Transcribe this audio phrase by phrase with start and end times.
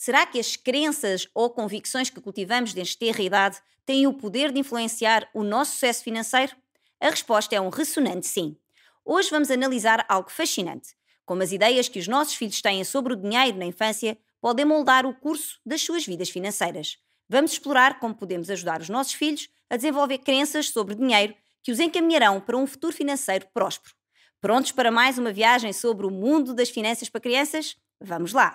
[0.00, 4.60] Será que as crenças ou convicções que cultivamos desde ter idade têm o poder de
[4.60, 6.54] influenciar o nosso sucesso financeiro?
[7.00, 8.56] A resposta é um ressonante sim.
[9.04, 10.94] Hoje vamos analisar algo fascinante,
[11.26, 15.04] como as ideias que os nossos filhos têm sobre o dinheiro na infância podem moldar
[15.04, 16.96] o curso das suas vidas financeiras.
[17.28, 21.80] Vamos explorar como podemos ajudar os nossos filhos a desenvolver crenças sobre dinheiro que os
[21.80, 23.96] encaminharão para um futuro financeiro próspero.
[24.40, 27.76] Prontos para mais uma viagem sobre o mundo das finanças para crianças?
[28.00, 28.54] Vamos lá!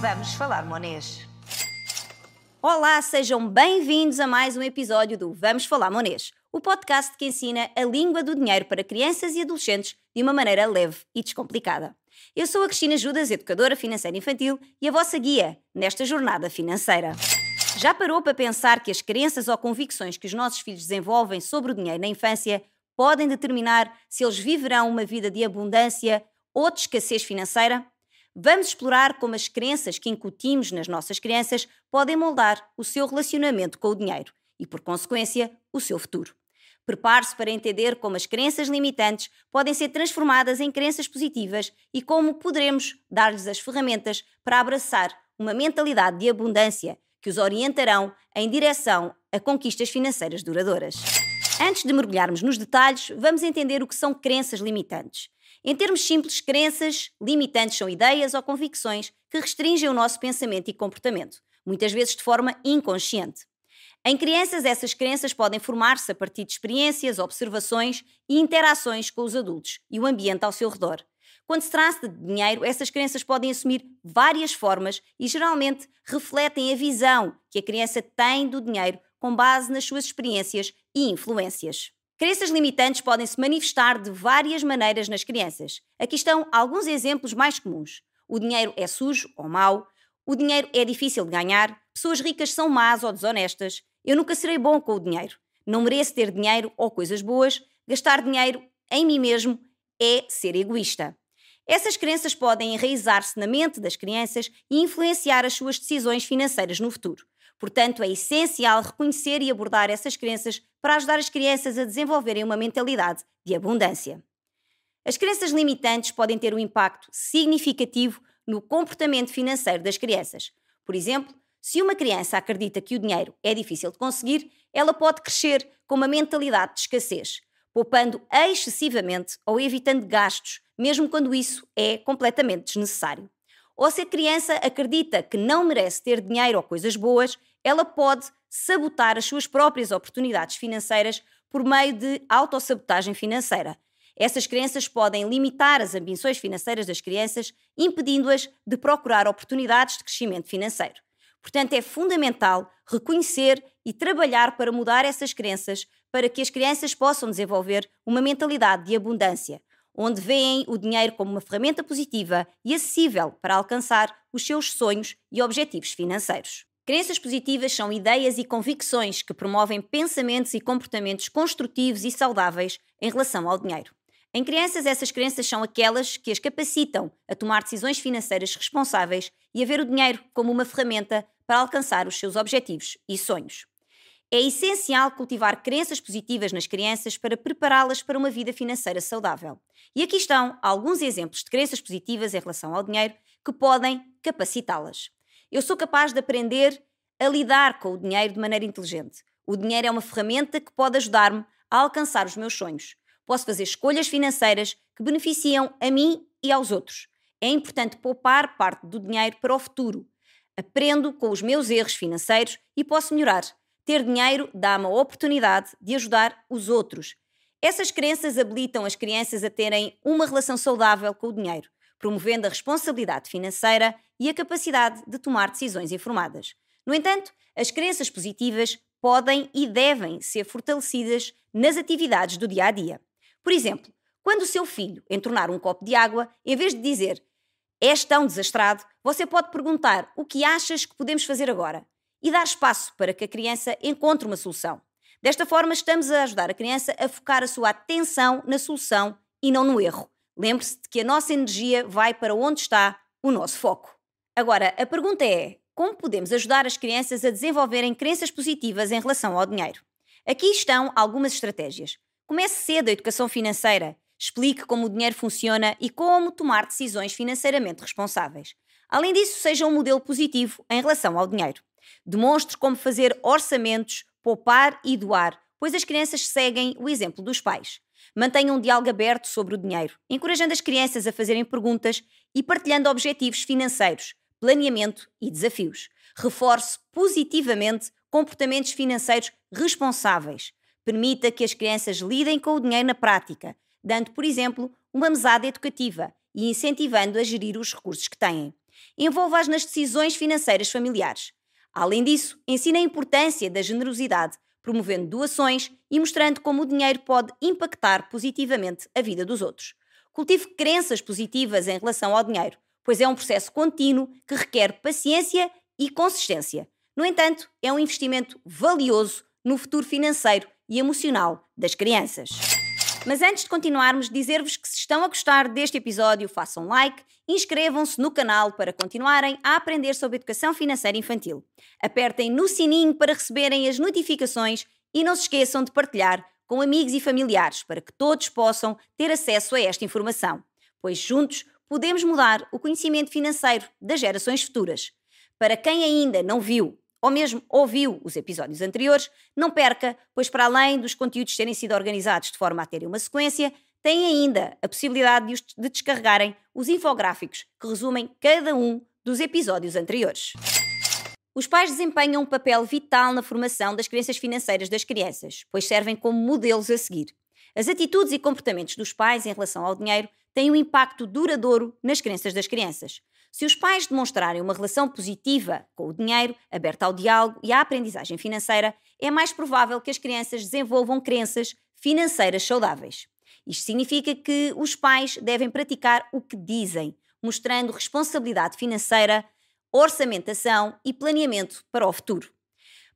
[0.00, 1.26] Vamos falar monês.
[2.62, 7.68] Olá, sejam bem-vindos a mais um episódio do Vamos Falar Monês, o podcast que ensina
[7.74, 11.96] a língua do dinheiro para crianças e adolescentes de uma maneira leve e descomplicada.
[12.36, 17.10] Eu sou a Cristina Judas, educadora financeira infantil e a vossa guia nesta jornada financeira.
[17.76, 21.72] Já parou para pensar que as crenças ou convicções que os nossos filhos desenvolvem sobre
[21.72, 22.62] o dinheiro na infância
[22.96, 27.84] podem determinar se eles viverão uma vida de abundância ou de escassez financeira?
[28.40, 33.80] Vamos explorar como as crenças que incutimos nas nossas crianças podem moldar o seu relacionamento
[33.80, 36.32] com o dinheiro e, por consequência, o seu futuro.
[36.86, 42.34] Prepare-se para entender como as crenças limitantes podem ser transformadas em crenças positivas e como
[42.34, 49.12] poderemos dar-lhes as ferramentas para abraçar uma mentalidade de abundância que os orientarão em direção
[49.32, 50.94] a conquistas financeiras duradouras.
[51.60, 55.28] Antes de mergulharmos nos detalhes, vamos entender o que são crenças limitantes.
[55.68, 60.72] Em termos simples, crenças limitantes são ideias ou convicções que restringem o nosso pensamento e
[60.72, 63.42] comportamento, muitas vezes de forma inconsciente.
[64.02, 69.36] Em crianças, essas crenças podem formar-se a partir de experiências, observações e interações com os
[69.36, 71.04] adultos e o ambiente ao seu redor.
[71.46, 76.76] Quando se trata de dinheiro, essas crenças podem assumir várias formas e geralmente refletem a
[76.76, 81.92] visão que a criança tem do dinheiro com base nas suas experiências e influências.
[82.18, 85.80] Crenças limitantes podem se manifestar de várias maneiras nas crianças.
[85.96, 88.02] Aqui estão alguns exemplos mais comuns.
[88.26, 89.86] O dinheiro é sujo ou mau,
[90.26, 94.58] o dinheiro é difícil de ganhar, pessoas ricas são más ou desonestas, eu nunca serei
[94.58, 99.20] bom com o dinheiro, não mereço ter dinheiro ou coisas boas, gastar dinheiro em mim
[99.20, 99.56] mesmo
[100.02, 101.16] é ser egoísta.
[101.68, 106.90] Essas crenças podem enraizar-se na mente das crianças e influenciar as suas decisões financeiras no
[106.90, 107.24] futuro.
[107.58, 112.56] Portanto, é essencial reconhecer e abordar essas crenças para ajudar as crianças a desenvolverem uma
[112.56, 114.22] mentalidade de abundância.
[115.04, 120.52] As crenças limitantes podem ter um impacto significativo no comportamento financeiro das crianças.
[120.84, 125.22] Por exemplo, se uma criança acredita que o dinheiro é difícil de conseguir, ela pode
[125.22, 127.40] crescer com uma mentalidade de escassez,
[127.72, 133.28] poupando excessivamente ou evitando gastos, mesmo quando isso é completamente desnecessário.
[133.76, 138.26] Ou se a criança acredita que não merece ter dinheiro ou coisas boas, ela pode
[138.48, 143.78] sabotar as suas próprias oportunidades financeiras por meio de autossabotagem financeira.
[144.16, 150.48] Essas crenças podem limitar as ambições financeiras das crianças, impedindo-as de procurar oportunidades de crescimento
[150.48, 150.96] financeiro.
[151.40, 157.30] Portanto, é fundamental reconhecer e trabalhar para mudar essas crenças para que as crianças possam
[157.30, 159.62] desenvolver uma mentalidade de abundância,
[159.94, 165.16] onde veem o dinheiro como uma ferramenta positiva e acessível para alcançar os seus sonhos
[165.30, 166.64] e objetivos financeiros.
[166.88, 173.10] Crenças positivas são ideias e convicções que promovem pensamentos e comportamentos construtivos e saudáveis em
[173.10, 173.94] relação ao dinheiro.
[174.32, 179.62] Em crianças, essas crenças são aquelas que as capacitam a tomar decisões financeiras responsáveis e
[179.62, 183.66] a ver o dinheiro como uma ferramenta para alcançar os seus objetivos e sonhos.
[184.32, 189.60] É essencial cultivar crenças positivas nas crianças para prepará-las para uma vida financeira saudável.
[189.94, 193.12] E aqui estão alguns exemplos de crenças positivas em relação ao dinheiro
[193.44, 195.10] que podem capacitá-las.
[195.50, 196.82] Eu sou capaz de aprender
[197.18, 199.24] a lidar com o dinheiro de maneira inteligente.
[199.46, 202.96] O dinheiro é uma ferramenta que pode ajudar-me a alcançar os meus sonhos.
[203.24, 207.08] Posso fazer escolhas financeiras que beneficiam a mim e aos outros.
[207.40, 210.06] É importante poupar parte do dinheiro para o futuro.
[210.54, 213.44] Aprendo com os meus erros financeiros e posso melhorar.
[213.86, 217.16] Ter dinheiro dá-me a oportunidade de ajudar os outros.
[217.62, 222.50] Essas crenças habilitam as crianças a terem uma relação saudável com o dinheiro, promovendo a
[222.50, 226.54] responsabilidade financeira e a capacidade de tomar decisões informadas.
[226.86, 232.70] No entanto, as crenças positivas podem e devem ser fortalecidas nas atividades do dia a
[232.70, 233.00] dia.
[233.42, 233.92] Por exemplo,
[234.22, 237.22] quando o seu filho entornar um copo de água, em vez de dizer
[237.80, 241.86] és tão desastrado, você pode perguntar o que achas que podemos fazer agora?
[242.22, 244.80] e dar espaço para que a criança encontre uma solução.
[245.22, 249.50] Desta forma, estamos a ajudar a criança a focar a sua atenção na solução e
[249.50, 250.10] não no erro.
[250.38, 253.98] Lembre-se de que a nossa energia vai para onde está o nosso foco.
[254.36, 259.36] Agora, a pergunta é: como podemos ajudar as crianças a desenvolverem crenças positivas em relação
[259.36, 259.82] ao dinheiro?
[260.24, 261.98] Aqui estão algumas estratégias.
[262.24, 263.96] Comece cedo a educação financeira.
[264.16, 268.54] Explique como o dinheiro funciona e como tomar decisões financeiramente responsáveis.
[268.88, 271.62] Além disso, seja um modelo positivo em relação ao dinheiro.
[272.04, 277.80] Demonstre como fazer orçamentos, poupar e doar, pois as crianças seguem o exemplo dos pais.
[278.14, 282.02] Mantenha um diálogo aberto sobre o dinheiro, encorajando as crianças a fazerem perguntas
[282.34, 285.88] e partilhando objetivos financeiros, planeamento e desafios.
[286.16, 290.52] Reforce positivamente comportamentos financeiros responsáveis.
[290.84, 293.54] Permita que as crianças lidem com o dinheiro na prática,
[293.84, 298.54] dando, por exemplo, uma mesada educativa e incentivando a gerir os recursos que têm.
[298.96, 301.32] Envolva-as nas decisões financeiras familiares.
[301.72, 307.32] Além disso, ensina a importância da generosidade, promovendo doações e mostrando como o dinheiro pode
[307.40, 309.74] impactar positivamente a vida dos outros.
[310.12, 315.50] Cultive crenças positivas em relação ao dinheiro, pois é um processo contínuo que requer paciência
[315.78, 316.68] e consistência.
[316.96, 322.30] No entanto, é um investimento valioso no futuro financeiro e emocional das crianças.
[323.06, 328.00] Mas antes de continuarmos, dizer-vos que se estão a gostar deste episódio, façam like, inscrevam-se
[328.00, 331.44] no canal para continuarem a aprender sobre educação financeira infantil.
[331.82, 336.92] Apertem no sininho para receberem as notificações e não se esqueçam de partilhar com amigos
[336.92, 340.42] e familiares para que todos possam ter acesso a esta informação,
[340.80, 344.90] pois juntos podemos mudar o conhecimento financeiro das gerações futuras.
[345.38, 350.46] Para quem ainda não viu ou mesmo ouviu os episódios anteriores, não perca, pois para
[350.46, 353.52] além dos conteúdos terem sido organizados de forma a terem uma sequência,
[353.82, 359.76] tem ainda a possibilidade de, de descarregarem os infográficos que resumem cada um dos episódios
[359.76, 360.32] anteriores.
[361.34, 365.94] Os pais desempenham um papel vital na formação das crenças financeiras das crianças, pois servem
[365.94, 367.14] como modelos a seguir.
[367.54, 372.00] As atitudes e comportamentos dos pais em relação ao dinheiro têm um impacto duradouro nas
[372.00, 373.00] crenças das crianças.
[373.30, 377.60] Se os pais demonstrarem uma relação positiva com o dinheiro, aberta ao diálogo e à
[377.60, 383.06] aprendizagem financeira, é mais provável que as crianças desenvolvam crenças financeiras saudáveis.
[383.46, 389.24] Isto significa que os pais devem praticar o que dizem, mostrando responsabilidade financeira,
[389.72, 392.30] orçamentação e planeamento para o futuro.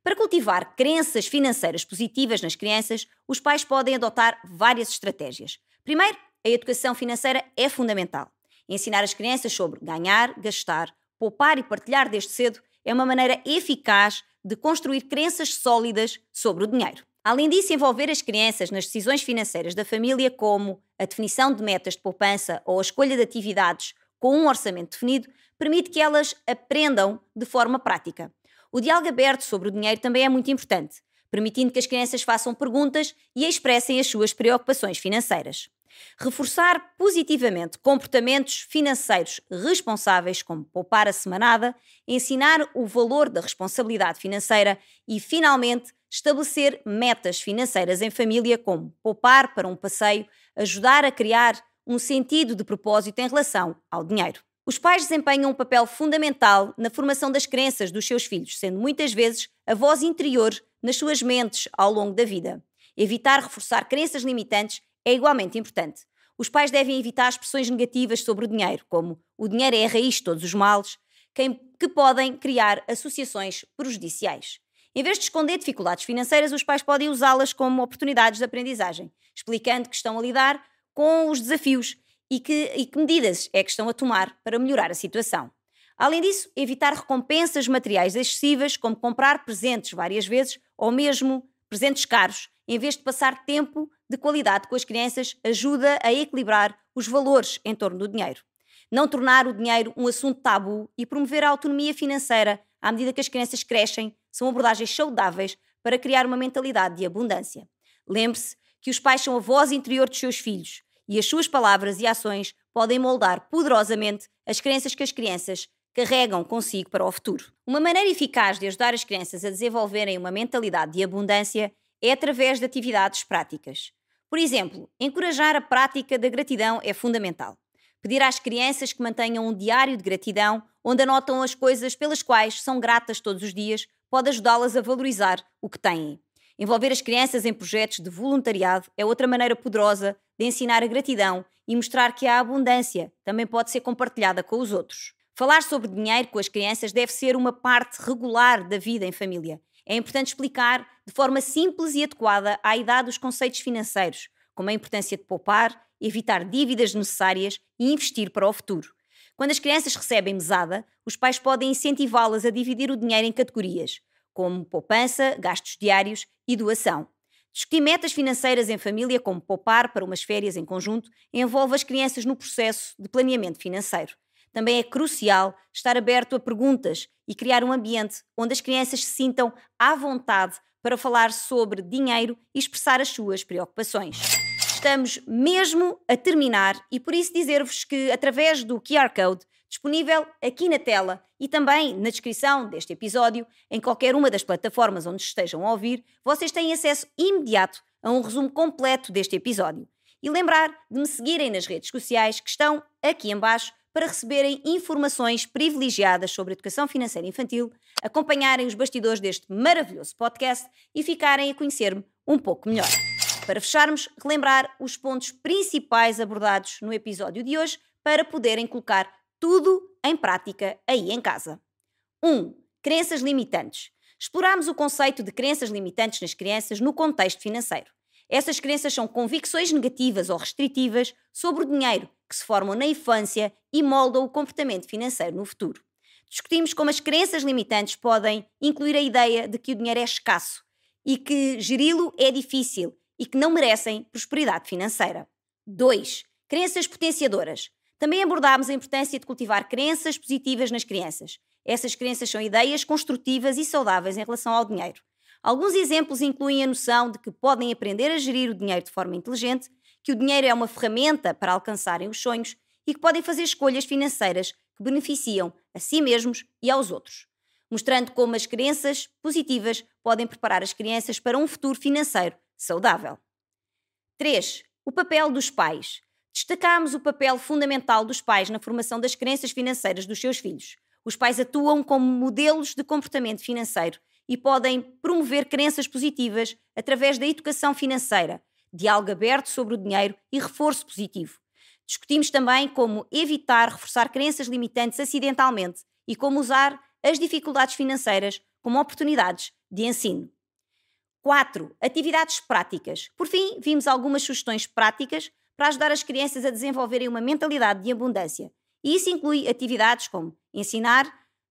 [0.03, 5.59] Para cultivar crenças financeiras positivas nas crianças, os pais podem adotar várias estratégias.
[5.83, 8.32] Primeiro, a educação financeira é fundamental.
[8.67, 14.23] Ensinar as crianças sobre ganhar, gastar, poupar e partilhar desde cedo é uma maneira eficaz
[14.43, 17.03] de construir crenças sólidas sobre o dinheiro.
[17.23, 21.93] Além disso, envolver as crianças nas decisões financeiras da família, como a definição de metas
[21.93, 27.19] de poupança ou a escolha de atividades com um orçamento definido, permite que elas aprendam
[27.33, 28.33] de forma prática.
[28.71, 31.01] O diálogo aberto sobre o dinheiro também é muito importante,
[31.31, 35.69] permitindo que as crianças façam perguntas e expressem as suas preocupações financeiras.
[36.17, 41.75] Reforçar positivamente comportamentos financeiros responsáveis, como poupar a semanada,
[42.07, 49.53] ensinar o valor da responsabilidade financeira e, finalmente, estabelecer metas financeiras em família, como poupar
[49.55, 54.41] para um passeio, ajudar a criar um sentido de propósito em relação ao dinheiro.
[54.65, 59.11] Os pais desempenham um papel fundamental na formação das crenças dos seus filhos, sendo muitas
[59.11, 62.63] vezes a voz interior nas suas mentes ao longo da vida.
[62.95, 66.01] Evitar reforçar crenças limitantes é igualmente importante.
[66.37, 70.15] Os pais devem evitar expressões negativas sobre o dinheiro, como o dinheiro é a raiz
[70.15, 70.97] de todos os males,
[71.33, 74.59] que podem criar associações prejudiciais.
[74.95, 79.89] Em vez de esconder dificuldades financeiras, os pais podem usá-las como oportunidades de aprendizagem, explicando
[79.89, 81.97] que estão a lidar com os desafios
[82.29, 85.51] e que, e que medidas é que estão a tomar para melhorar a situação.
[85.97, 92.49] Além disso, evitar recompensas materiais excessivas, como comprar presentes várias vezes ou mesmo presentes caros,
[92.67, 97.59] em vez de passar tempo de qualidade com as crianças, ajuda a equilibrar os valores
[97.65, 98.41] em torno do dinheiro.
[98.91, 103.21] Não tornar o dinheiro um assunto tabu e promover a autonomia financeira à medida que
[103.21, 107.67] as crianças crescem são abordagens saudáveis para criar uma mentalidade de abundância.
[108.07, 111.99] Lembre-se que os pais são a voz interior dos seus filhos e as suas palavras
[111.99, 117.53] e ações podem moldar poderosamente as crenças que as crianças carregam consigo para o futuro.
[117.65, 121.71] Uma maneira eficaz de ajudar as crianças a desenvolverem uma mentalidade de abundância
[122.03, 123.93] é através de atividades práticas.
[124.29, 127.57] Por exemplo, encorajar a prática da gratidão é fundamental.
[128.01, 132.61] Pedir às crianças que mantenham um diário de gratidão, onde anotam as coisas pelas quais
[132.61, 136.19] são gratas todos os dias, pode ajudá-las a valorizar o que têm.
[136.59, 141.45] Envolver as crianças em projetos de voluntariado é outra maneira poderosa de ensinar a gratidão
[141.65, 145.13] e mostrar que a abundância também pode ser compartilhada com os outros.
[145.35, 149.61] Falar sobre dinheiro com as crianças deve ser uma parte regular da vida em família
[149.85, 154.73] é importante explicar de forma simples e adequada à idade os conceitos financeiros, como a
[154.73, 158.93] importância de poupar, evitar dívidas necessárias e investir para o futuro.
[159.35, 163.99] Quando as crianças recebem mesada, os pais podem incentivá-las a dividir o dinheiro em categorias,
[164.33, 167.07] como poupança, gastos diários e doação.
[167.51, 172.25] Discutir metas financeiras em família, como poupar para umas férias em conjunto, envolve as crianças
[172.25, 174.15] no processo de planeamento financeiro.
[174.51, 179.11] Também é crucial estar aberto a perguntas e criar um ambiente onde as crianças se
[179.11, 184.19] sintam à vontade para falar sobre dinheiro e expressar as suas preocupações.
[184.59, 190.67] Estamos mesmo a terminar e por isso dizer-vos que, através do QR Code, disponível aqui
[190.67, 195.65] na tela e também na descrição deste episódio, em qualquer uma das plataformas onde estejam
[195.65, 199.87] a ouvir, vocês têm acesso imediato a um resumo completo deste episódio.
[200.21, 205.45] E lembrar de me seguirem nas redes sociais que estão aqui embaixo para receberem informações
[205.45, 207.71] privilegiadas sobre educação financeira infantil,
[208.01, 212.89] acompanharem os bastidores deste maravilhoso podcast e ficarem a conhecer-me um pouco melhor.
[213.45, 219.09] Para fecharmos, relembrar os pontos principais abordados no episódio de hoje para poderem colocar
[219.39, 221.61] tudo em prática aí em casa.
[222.23, 222.29] 1.
[222.29, 223.91] Um, crenças limitantes.
[224.19, 227.91] Exploramos o conceito de crenças limitantes nas crianças no contexto financeiro.
[228.29, 233.53] Essas crenças são convicções negativas ou restritivas sobre o dinheiro que se formam na infância
[233.71, 235.83] e moldam o comportamento financeiro no futuro.
[236.29, 240.63] Discutimos como as crenças limitantes podem incluir a ideia de que o dinheiro é escasso
[241.05, 245.27] e que geri-lo é difícil e que não merecem prosperidade financeira.
[245.67, 246.23] 2.
[246.47, 247.69] Crenças potenciadoras.
[247.99, 251.37] Também abordámos a importância de cultivar crenças positivas nas crianças.
[251.63, 255.01] Essas crenças são ideias construtivas e saudáveis em relação ao dinheiro.
[255.43, 259.13] Alguns exemplos incluem a noção de que podem aprender a gerir o dinheiro de forma
[259.13, 259.69] inteligente,
[260.01, 262.55] que o dinheiro é uma ferramenta para alcançarem os sonhos
[262.87, 267.27] e que podem fazer escolhas financeiras que beneficiam a si mesmos e aos outros,
[267.69, 273.17] mostrando como as crenças positivas podem preparar as crianças para um futuro financeiro saudável.
[274.17, 274.63] 3.
[274.85, 276.01] O papel dos pais.
[276.33, 280.77] Destacamos o papel fundamental dos pais na formação das crenças financeiras dos seus filhos.
[281.03, 287.27] Os pais atuam como modelos de comportamento financeiro e podem promover crenças positivas através da
[287.27, 291.37] educação financeira, diálogo aberto sobre o dinheiro e reforço positivo.
[291.85, 298.79] Discutimos também como evitar reforçar crenças limitantes acidentalmente e como usar as dificuldades financeiras como
[298.79, 300.31] oportunidades de ensino.
[301.21, 301.75] 4.
[301.81, 303.09] Atividades práticas.
[303.15, 307.91] Por fim, vimos algumas sugestões práticas para ajudar as crianças a desenvolverem uma mentalidade de
[307.91, 308.51] abundância.
[308.83, 311.05] E isso inclui atividades como ensinar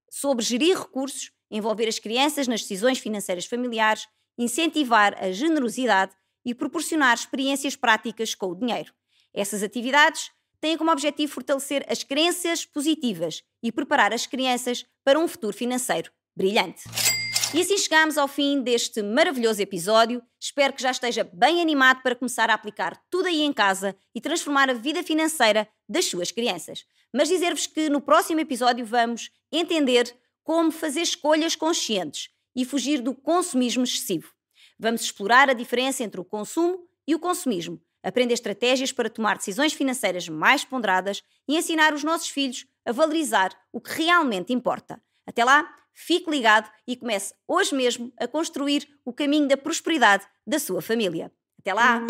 [0.09, 4.07] sobre gerir recursos, envolver as crianças nas decisões financeiras familiares,
[4.37, 6.11] incentivar a generosidade
[6.43, 8.91] e proporcionar experiências práticas com o dinheiro.
[9.31, 15.27] Essas atividades têm como objetivo fortalecer as crenças positivas e preparar as crianças para um
[15.27, 16.83] futuro financeiro brilhante.
[17.53, 20.23] E assim chegamos ao fim deste maravilhoso episódio.
[20.39, 24.19] Espero que já esteja bem animado para começar a aplicar tudo aí em casa e
[24.19, 26.83] transformar a vida financeira das suas crianças.
[27.13, 30.11] Mas dizer-vos que no próximo episódio vamos entender
[30.43, 34.31] como fazer escolhas conscientes e fugir do consumismo excessivo.
[34.77, 39.73] Vamos explorar a diferença entre o consumo e o consumismo, aprender estratégias para tomar decisões
[39.73, 45.01] financeiras mais ponderadas e ensinar os nossos filhos a valorizar o que realmente importa.
[45.25, 50.59] Até lá, fique ligado e comece hoje mesmo a construir o caminho da prosperidade da
[50.59, 51.31] sua família.
[51.59, 52.01] Até lá!